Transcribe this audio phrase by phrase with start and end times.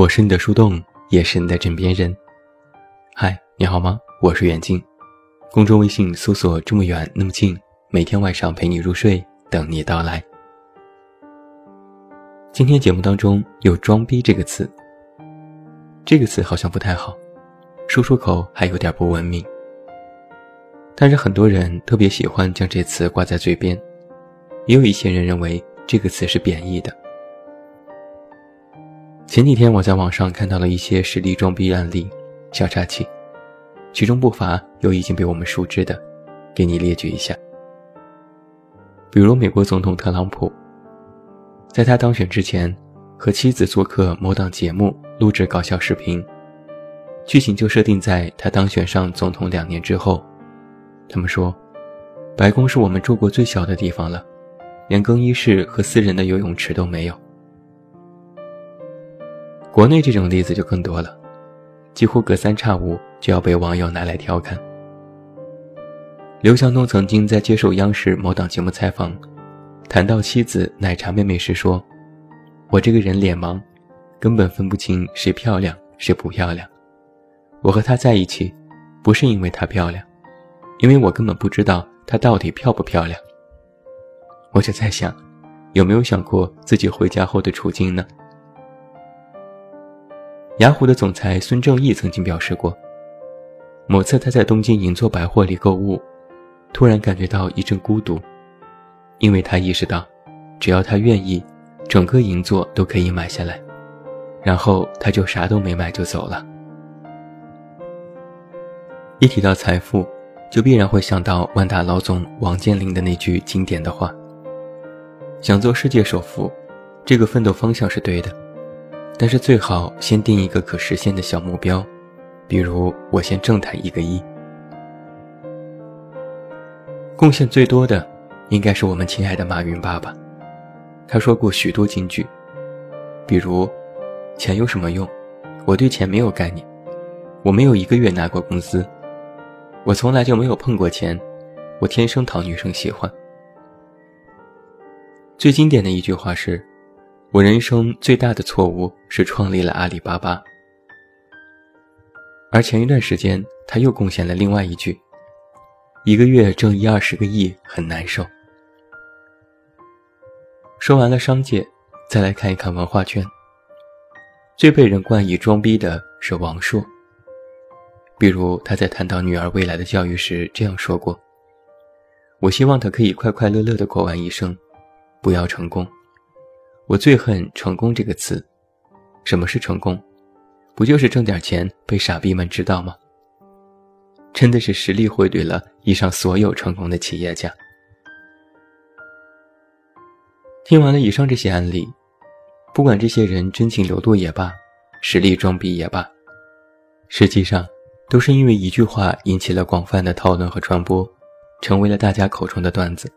[0.00, 2.16] 我是你的树洞，也是你的枕边人。
[3.14, 4.00] 嗨，你好吗？
[4.22, 4.82] 我是远近，
[5.52, 7.54] 公众微信搜索“这么远那么近”，
[7.92, 10.24] 每天晚上陪你入睡，等你到来。
[12.50, 14.66] 今天节目当中有“装逼”这个词，
[16.02, 17.14] 这个词好像不太好，
[17.86, 19.44] 说出口还有点不文明。
[20.96, 23.78] 但是很多人特别喜欢将这词挂在嘴边，
[24.66, 26.99] 也有一些人认为这个词是贬义的。
[29.30, 32.10] 前几天我在网上看到了一些实力装逼案例，
[32.50, 33.06] 小插曲，
[33.92, 35.96] 其中不乏有已经被我们熟知的，
[36.52, 37.32] 给你列举一下。
[39.08, 40.52] 比如美国总统特朗普，
[41.68, 42.76] 在他当选之前，
[43.16, 46.20] 和妻子做客某档节目录制搞笑视频，
[47.24, 50.20] 剧情就设定在他当选上总统两年之后。
[51.08, 51.54] 他们说，
[52.36, 54.26] 白宫是我们住过最小的地方了，
[54.88, 57.14] 连更衣室和私人的游泳池都没有。
[59.80, 61.18] 国内这种例子就更多了，
[61.94, 64.58] 几乎隔三差五就要被网友拿来调侃。
[66.42, 69.10] 刘强东曾经在接受央视某档节目采访，
[69.88, 71.82] 谈到妻子奶茶妹妹时说
[72.68, 73.58] ：“我这个人脸盲，
[74.18, 76.68] 根本分不清谁漂亮谁不漂亮。
[77.62, 78.54] 我和她在一起，
[79.02, 80.04] 不是因为她漂亮，
[80.80, 83.18] 因为我根本不知道她到底漂不漂亮。”
[84.52, 85.10] 我就在想，
[85.72, 88.04] 有没有想过自己回家后的处境呢？
[90.60, 92.76] 雅虎的总裁孙正义曾经表示过，
[93.86, 95.98] 某次他在东京银座百货里购物，
[96.70, 98.20] 突然感觉到一阵孤独，
[99.20, 100.06] 因为他意识到，
[100.58, 101.42] 只要他愿意，
[101.88, 103.58] 整个银座都可以买下来，
[104.42, 106.46] 然后他就啥都没买就走了。
[109.18, 110.06] 一提到财富，
[110.50, 114.14] 就必然会想到万达老总王健林的那句经典的话
[115.40, 116.52] ：“想做世界首富，
[117.02, 118.30] 这个奋斗方向是对的。”
[119.20, 121.84] 但是最好先定一个可实现的小目标，
[122.48, 124.18] 比如我先挣他一个亿。
[127.18, 128.08] 贡献最多的，
[128.48, 130.14] 应该是我们亲爱的马云爸爸。
[131.06, 132.26] 他说过许多金句，
[133.26, 133.68] 比如
[134.38, 135.06] ：“钱有什么用？
[135.66, 136.66] 我对钱没有概念，
[137.42, 138.88] 我没有一个月拿过工资，
[139.84, 141.20] 我从来就没有碰过钱，
[141.78, 143.12] 我天生讨女生喜欢。”
[145.36, 146.66] 最经典的一句话是。
[147.32, 150.42] 我人生最大的错误是创立了阿里巴巴，
[152.50, 155.00] 而前一段时间他又贡献了另外一句
[156.04, 158.26] ：“一个月挣一二十个亿很难受。”
[160.80, 161.64] 说完了商界，
[162.08, 163.24] 再来看一看文化圈。
[164.56, 166.84] 最被人冠以装逼的是王朔，
[168.18, 171.18] 比如他在谈到女儿未来的教育时这样说过
[172.42, 174.58] ：“我希望她可以快快乐乐的过完一生，
[175.22, 175.86] 不要成功。”
[176.90, 178.44] 我最恨“成功”这个词。
[179.22, 179.96] 什么是成功？
[180.74, 182.96] 不就是挣点钱被傻逼们知道吗？
[184.32, 187.48] 真的是实力汇兑了以上所有成功的企业家。
[190.64, 191.88] 听完了以上这些案例，
[192.74, 194.52] 不管这些人真情流露也罢，
[195.00, 196.04] 实力装逼也罢，
[197.06, 197.64] 实际上
[198.08, 201.08] 都是因为一句话引起了广泛的讨论和传播，
[201.62, 203.08] 成为了大家口中的段子。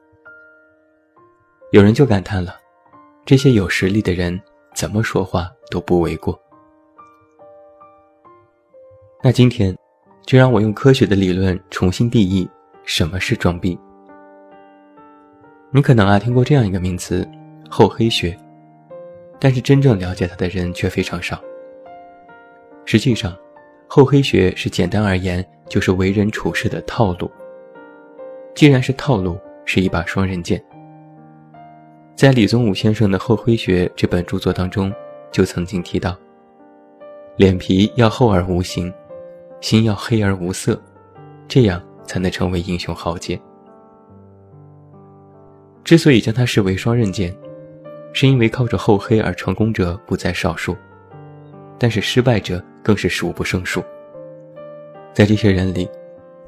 [1.71, 2.59] 有人就感叹了。
[3.25, 4.39] 这些有实力的人
[4.75, 6.37] 怎么说话都不为过。
[9.23, 9.73] 那今天，
[10.25, 12.49] 就让我用科学的理论重新定义
[12.83, 13.79] 什么是装逼。
[15.71, 17.25] 你可能啊听过这样一个名词
[17.71, 18.37] “厚黑学”，
[19.39, 21.41] 但是真正了解它的人却非常少。
[22.83, 23.33] 实际上，
[23.87, 27.31] 厚黑学是简单而言就是为人处事的套路。
[28.53, 30.61] 既然是套路，是一把双刃剑。
[32.15, 34.93] 在李宗武先生的《厚黑学》这本著作当中，
[35.31, 36.15] 就曾经提到：
[37.37, 38.93] 脸皮要厚而无形，
[39.61, 40.79] 心要黑而无色，
[41.47, 43.39] 这样才能成为英雄豪杰。
[45.83, 47.35] 之所以将它视为双刃剑，
[48.13, 50.77] 是因为靠着厚黑而成功者不在少数，
[51.79, 53.83] 但是失败者更是数不胜数。
[55.13, 55.89] 在这些人里，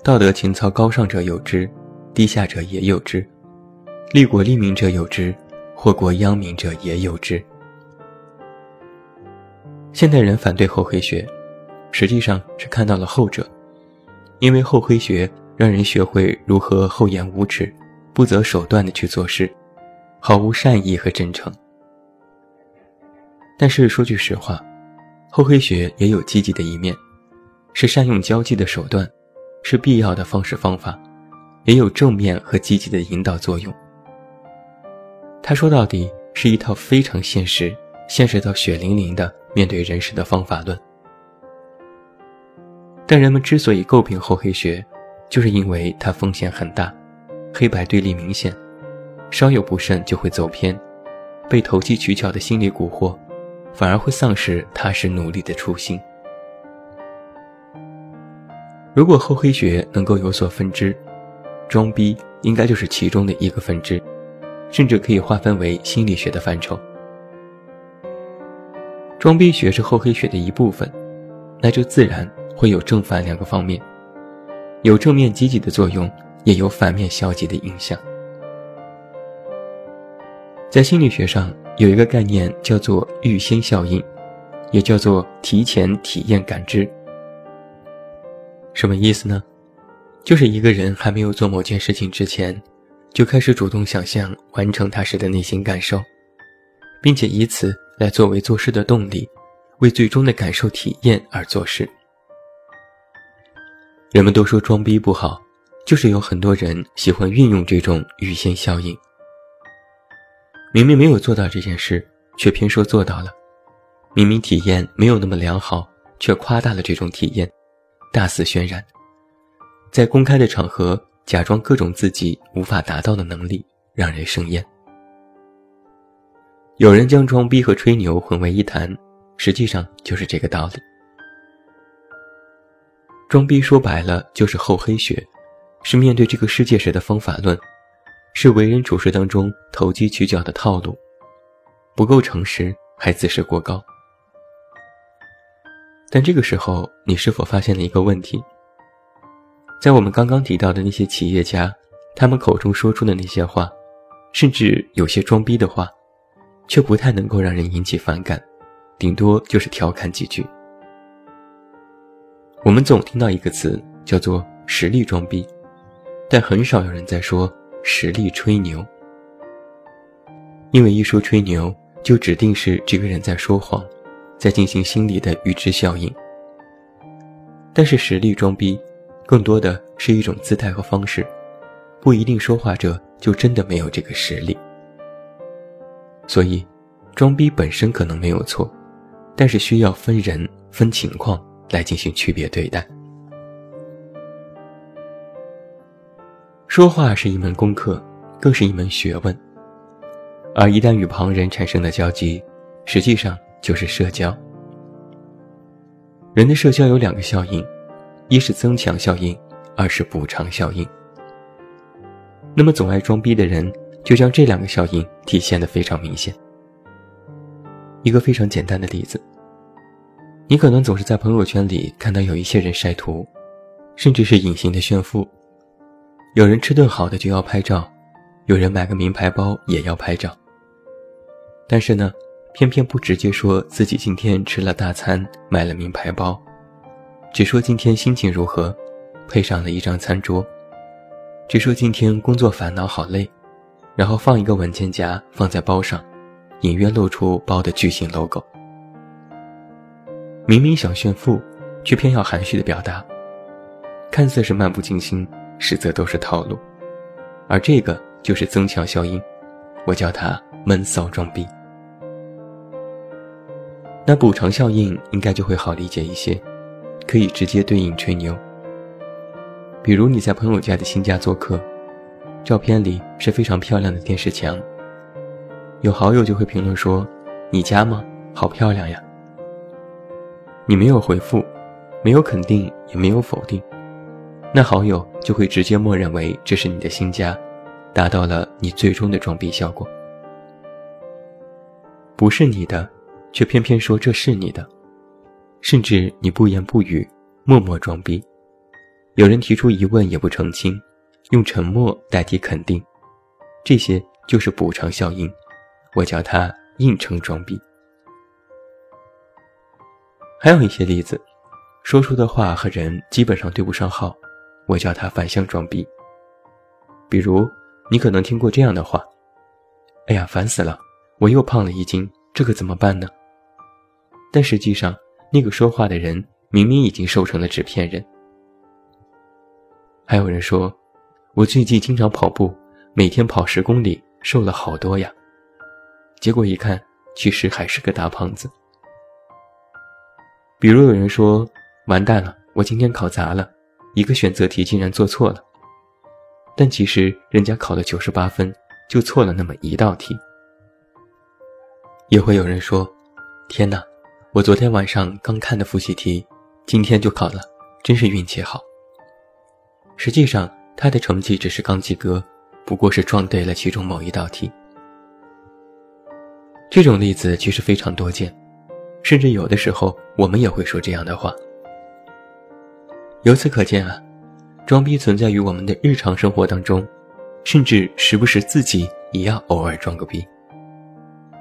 [0.03, 1.67] 道德情操高尚者有之，
[2.13, 3.27] 低下者也有之，
[4.11, 5.35] 利国利民者有之。
[5.75, 7.43] 祸国殃民者也有之。
[9.93, 11.27] 现代人反对厚黑学，
[11.91, 13.47] 实际上是看到了后者，
[14.39, 17.71] 因为厚黑学让人学会如何厚颜无耻、
[18.13, 19.53] 不择手段的去做事，
[20.19, 21.53] 毫无善意和真诚。
[23.57, 24.59] 但是说句实话，
[25.29, 26.95] 厚黑学也有积极的一面，
[27.73, 29.07] 是善用交际的手段，
[29.63, 30.97] 是必要的方式方法，
[31.63, 33.73] 也有正面和积极的引导作用。
[35.47, 37.71] 他说到底是一套非常现实、
[38.07, 40.75] 现实到血淋淋的面对人世的方法论。
[43.05, 44.83] 但人们之所以诟病厚黑学，
[45.29, 46.91] 就是因为它风险很大，
[47.53, 48.51] 黑白对立明显，
[49.29, 50.75] 稍有不慎就会走偏，
[51.47, 53.15] 被投机取巧的心理蛊惑，
[53.71, 56.01] 反而会丧失踏实努力的初心。
[58.95, 60.97] 如果厚黑学能够有所分支，
[61.69, 64.01] 装逼应该就是其中的一个分支，
[64.75, 66.77] 甚至可以划分为心理学的范畴。
[69.17, 70.91] 装逼学是厚黑学的一部分，
[71.61, 73.81] 那就自然会有正反两个方面，
[74.83, 76.11] 有正面积极的作用，
[76.43, 77.97] 也有反面消极的影响。
[80.69, 84.03] 在心理学上有一个概念叫做预先效应，
[84.71, 86.85] 也叫做提前体验感知。
[88.73, 89.41] 什么意思呢？
[90.25, 92.61] 就是一个人还没有做某件事情之前，
[93.15, 96.03] 就开始主动想象完成它时的内心感受，
[97.01, 97.73] 并且以此。
[97.97, 99.25] 来作为做事的动力，
[99.79, 101.89] 为最终的感受体验而做事。
[104.11, 105.41] 人们都说装逼不好，
[105.85, 108.93] 就是有很多人喜欢运用这种预先效应。
[110.73, 112.05] 明明没有做到这件事，
[112.37, 113.27] 却偏说做到了；
[114.13, 115.89] 明明体验没有那么良好，
[116.19, 117.49] 却夸大了这种体验，
[118.11, 118.83] 大肆渲染，
[119.89, 124.63] 在公开的场合假装各种自己无法达到的能力，让人生厌。
[126.77, 128.95] 有人将装逼和吹牛混为一谈，
[129.37, 130.79] 实际上就是这个道理。
[133.27, 135.25] 装逼说白了就是厚黑学，
[135.81, 137.57] 是面对这个世界时的方法论，
[138.35, 140.95] 是为人处事当中投机取巧的套路，
[141.95, 143.83] 不够诚实还自视过高。
[146.11, 148.41] 但这个时候，你是否发现了一个问题？
[149.85, 151.71] 在我们刚刚提到的那些企业家，
[152.15, 153.71] 他们口中说出的那些话，
[154.33, 155.87] 甚至有些装逼的话。
[156.67, 158.43] 却不太能够让人引起反感，
[158.97, 160.43] 顶多就是调侃几句。
[162.63, 165.47] 我们总听到一个词叫做“实力装逼”，
[166.27, 167.47] 但很少有人在说
[167.83, 168.83] “实力吹牛”，
[170.73, 171.71] 因为一说吹牛，
[172.01, 173.85] 就指定是这个人在说谎，
[174.39, 176.11] 在进行心理的预知效应。
[177.75, 178.79] 但是实力装逼，
[179.25, 181.25] 更多的是一种姿态和方式，
[181.99, 184.57] 不一定说话者就真的没有这个实力。
[186.27, 186.65] 所以，
[187.15, 188.71] 装逼本身可能没有错，
[189.35, 192.85] 但是需要分人分情况来进行区别对待。
[196.67, 198.03] 说话是一门功课，
[198.39, 199.35] 更是一门学问。
[200.53, 202.43] 而一旦与旁人产生的交集，
[202.85, 204.35] 实际上就是社交。
[206.33, 207.65] 人的社交有两个效应，
[208.29, 209.37] 一是增强效应，
[209.75, 210.87] 二是补偿效应。
[212.55, 213.71] 那么，总爱装逼的人。
[214.05, 216.31] 就将这两个效应体现得非常明显。
[218.03, 219.19] 一个非常简单的例子，
[220.47, 223.27] 你可能总是在朋友圈里看到有一些人晒图，
[223.95, 225.27] 甚至是隐形的炫富。
[226.35, 227.91] 有人吃顿好的就要拍照，
[228.45, 230.29] 有人买个名牌包也要拍照。
[231.67, 232.13] 但是呢，
[232.53, 236.39] 偏偏不直接说自己今天吃了大餐，买了名牌包，
[237.35, 238.73] 只说今天心情如何，
[239.27, 240.41] 配上了一张餐桌，
[241.49, 243.29] 只说今天工作烦恼好累。
[243.93, 246.01] 然后放一个文件夹放在包上，
[246.61, 248.41] 隐约露出包的巨型 logo。
[250.47, 251.37] 明明想炫富，
[251.83, 253.05] 却偏要含蓄的表达，
[254.09, 255.27] 看似是漫不经心，
[255.59, 256.57] 实则都是套路。
[257.49, 259.21] 而这个就是增强效应，
[259.85, 261.45] 我叫它闷骚装逼。
[264.07, 266.41] 那补偿效应应该就会好理解一些，
[267.07, 268.37] 可以直接对应吹牛。
[269.83, 271.59] 比如你在朋友家的新家做客。
[272.43, 274.55] 照片里是非常漂亮的电视墙。
[275.81, 277.05] 有好友就会评论说
[277.49, 278.05] ：“你家吗？
[278.35, 279.01] 好漂亮呀。”
[280.67, 281.43] 你没有回复，
[282.03, 283.59] 没有肯定，也没有否定，
[284.53, 287.35] 那好友就会直接默认为这是你的新家，
[287.95, 289.87] 达到了你最终的装逼效果。
[292.15, 292.87] 不是你的，
[293.31, 294.63] 却偏偏说这是你的，
[295.61, 297.07] 甚至你不言不语，
[297.43, 298.23] 默默装逼。
[299.15, 300.79] 有人提出疑问也不澄清。
[301.31, 302.79] 用沉默代替肯定，
[303.63, 305.27] 这些就是补偿效应，
[305.95, 307.59] 我叫它硬撑装逼。
[310.39, 311.19] 还有一些例子，
[311.81, 314.15] 说出的话和人基本上对不上号，
[314.67, 315.83] 我叫它反向装逼。
[317.09, 317.49] 比如，
[317.89, 319.03] 你可能听过这样的话
[320.05, 320.77] ：“哎呀，烦死了，
[321.17, 323.07] 我又胖了一斤，这可怎么办呢？”
[324.31, 324.95] 但实际上，
[325.31, 328.03] 那个说话的人明明已经瘦成了纸片人。
[330.05, 330.73] 还有人说。
[331.35, 332.55] 我最近经常跑步，
[332.93, 335.11] 每天跑十公里，瘦了好多呀。
[336.21, 336.81] 结果一看，
[337.13, 338.49] 其实还是个大胖子。
[340.61, 341.45] 比如有人说
[341.87, 343.51] ：“完蛋了，我今天考砸了，
[343.95, 345.43] 一个选择题竟然做错了。”
[346.55, 348.55] 但其实人家考了九十八分，
[348.89, 350.17] 就错了那么一道题。
[352.07, 352.89] 也会有人说
[353.49, 353.83] ：“天哪，
[354.35, 356.27] 我昨天晚上刚看的复习题，
[356.65, 357.39] 今天就考了，
[357.85, 358.59] 真是运气好。”
[359.95, 362.21] 实际上，他的成绩只是刚及格，
[362.65, 364.51] 不过是撞对了其中某一道题。
[366.69, 368.35] 这种例子其实非常多见，
[369.03, 371.33] 甚至有的时候我们也会说这样的话。
[373.23, 374.03] 由此可见啊，
[374.67, 376.85] 装逼存在于我们的日常生活当中，
[377.45, 380.27] 甚至时不时自己也要偶尔装个逼。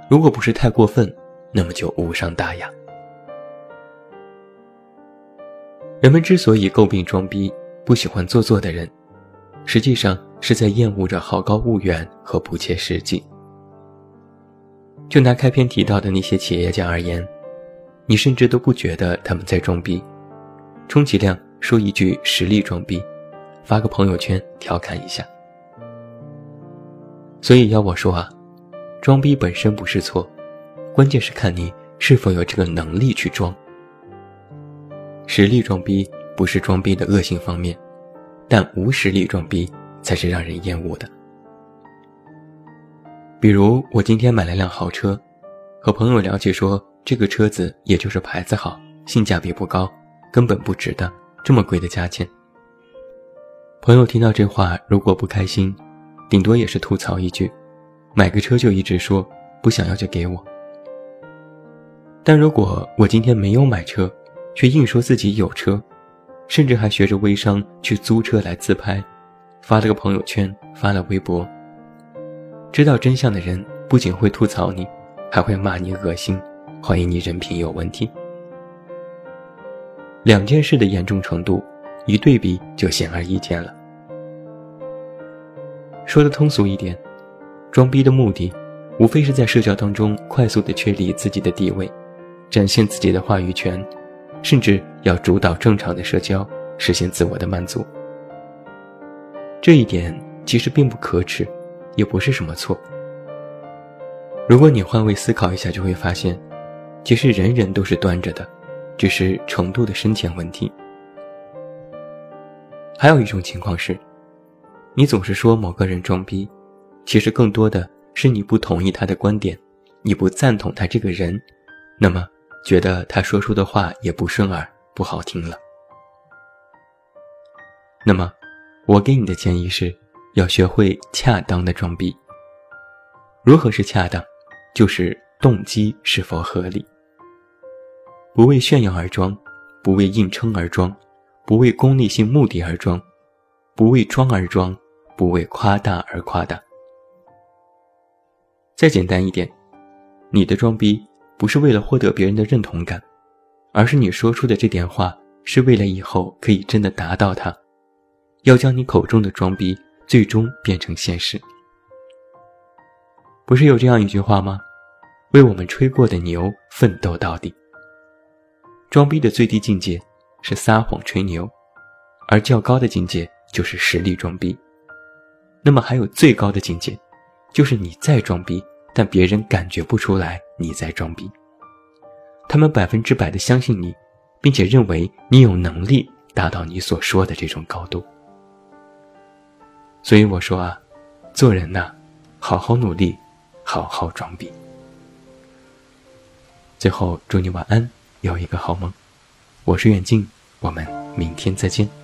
[0.09, 1.13] 如果不是太过分，
[1.51, 2.71] 那么就无伤大雅。
[6.05, 7.51] 人们之所以诟病装逼，
[7.83, 8.87] 不喜欢做作的人，
[9.65, 13.25] 实际上是在厌恶着好高骛远和不切实际。
[15.09, 17.27] 就拿开篇提到的那些企业家而言，
[18.05, 20.05] 你甚至都不觉得他们在装逼，
[20.89, 23.03] 充其量说一句实力装逼，
[23.65, 25.27] 发个朋友圈调侃一下。
[27.41, 28.29] 所以要我说啊，
[29.01, 30.31] 装逼本身不是错，
[30.95, 33.57] 关键是看你是否有这个能力去装。
[35.27, 37.77] 实力装逼不是装逼的恶性方面，
[38.49, 39.71] 但无实力装逼
[40.03, 41.09] 才是让人厌恶的。
[43.41, 45.21] 比如我今天买了辆豪车，
[45.81, 49.91] 和朋友聊起说这个车子也就是牌子好，性价比不高，
[50.33, 51.13] 根本不值得
[51.43, 52.27] 这么贵的价钱。
[53.83, 55.75] 朋友听到这话，如果不开心，
[56.31, 57.53] 顶多也是吐槽一句
[58.17, 59.27] ：“买个车就一直说
[59.63, 60.43] 不想要就给我。”
[62.25, 64.11] 但如果我今天没有买车，
[64.55, 65.83] 却硬说自己有车，
[66.49, 69.03] 甚至还学着微商去租车来自拍，
[69.63, 71.47] 发了个朋友圈，发了微博。
[72.73, 74.87] 知道真相的人不仅会吐槽你，
[75.31, 76.41] 还会骂你恶心，
[76.83, 78.11] 怀疑你人品有问题。
[80.23, 81.63] 两件事的严重程度，
[82.07, 83.75] 一对比就显而易见了。
[86.07, 86.97] 说的通俗一点，
[87.71, 88.53] 装逼的目的，
[88.99, 91.91] 无非是在社交当中快速的确立自己的地位，
[92.51, 93.85] 展现自己的话语权，
[94.45, 96.49] 甚至要主导正常的社交，
[96.79, 97.85] 实现自我的满足。
[99.61, 101.45] 这一点其实并不可耻。
[101.97, 102.77] 也不是什么错。
[104.49, 106.37] 如果你换位思考一下，就会发现，
[107.05, 108.45] 其实人人都是端着的，
[108.97, 110.73] 只是程度的深浅问题。
[112.99, 113.97] 还有一种情况是，
[114.95, 116.49] 你总是说某个人装逼，
[117.05, 119.57] 其实更多的是你不同意他的观点，
[120.03, 121.41] 你不赞同他这个人，
[122.01, 122.27] 那么
[122.65, 125.57] 觉得他说出的话也不顺耳、不好听了。
[128.07, 128.33] 那么，
[128.87, 129.95] 我给你的建议是。
[130.35, 132.13] 要学会恰当的装逼。
[133.45, 134.21] 如何是恰当？
[134.75, 136.85] 就是动机是否合理，
[138.35, 139.33] 不为炫耀而装，
[139.81, 140.93] 不为硬撑而装，
[141.47, 143.01] 不为功利性目的而装，
[143.77, 144.77] 不为装而装，
[145.17, 146.61] 不为夸大而夸大。
[148.75, 149.49] 再简单一点，
[150.31, 151.01] 你的装逼
[151.39, 153.03] 不是为了获得别人的认同感，
[153.73, 157.55] 而是你说出的这点话是为了以后可以真的达到它，
[158.43, 159.77] 要将你口中的装逼。
[160.07, 161.41] 最终变成现实，
[163.47, 164.61] 不是有这样一句话吗？
[165.33, 167.55] 为我们吹过的牛奋斗到底。
[168.91, 169.99] 装逼的最低境界
[170.43, 171.49] 是撒谎吹牛，
[172.29, 174.55] 而较高的境界就是实力装逼。
[175.63, 176.95] 那么还有最高的境界，
[177.55, 178.63] 就是你在装逼，
[178.95, 181.29] 但别人感觉不出来你在装逼。
[182.49, 183.95] 他们百分之百的相信你，
[184.41, 188.05] 并且认为你有能力达到你所说的这种高度。
[190.03, 190.79] 所以我说啊，
[191.33, 191.91] 做人呐，
[192.39, 193.17] 好好努力，
[193.65, 194.53] 好好装逼。
[196.79, 198.93] 最后祝你晚安，有一个好梦。
[199.65, 200.29] 我是远近，
[200.61, 200.87] 我们
[201.17, 202.04] 明天再见。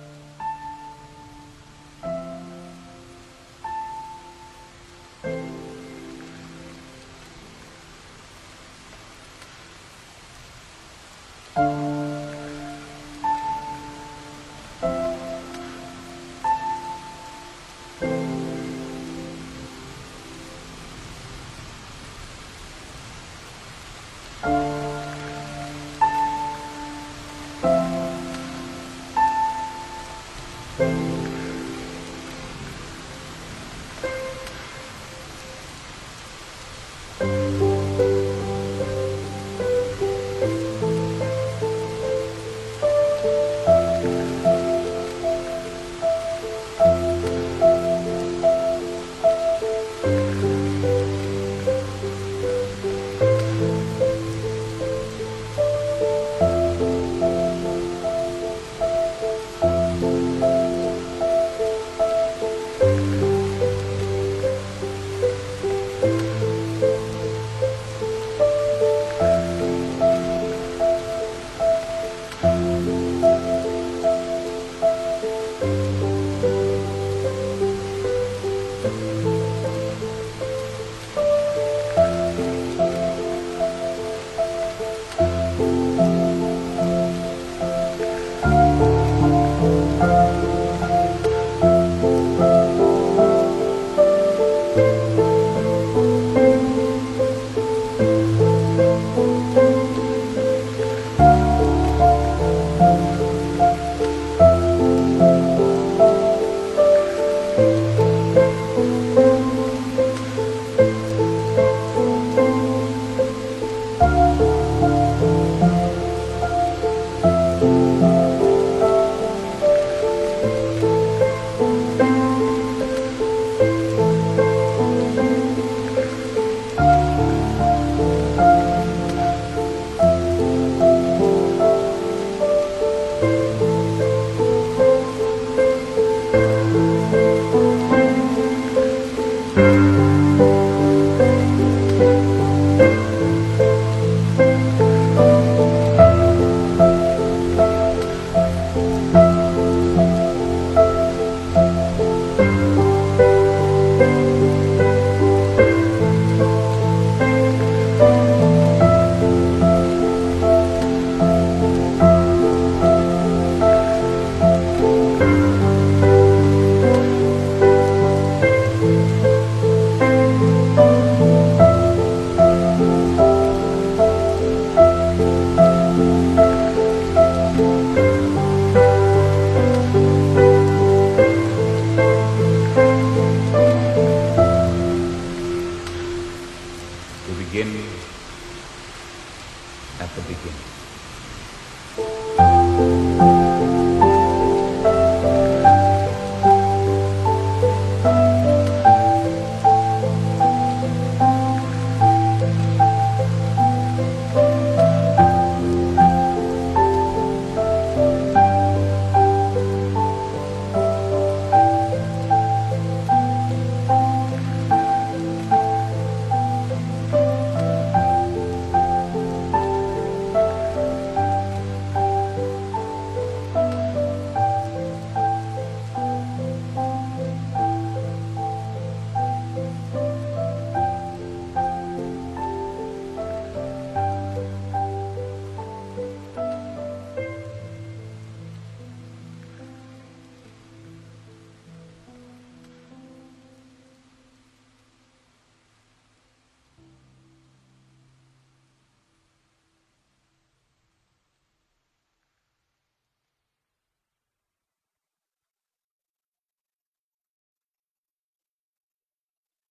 [190.01, 192.40] At the beginning.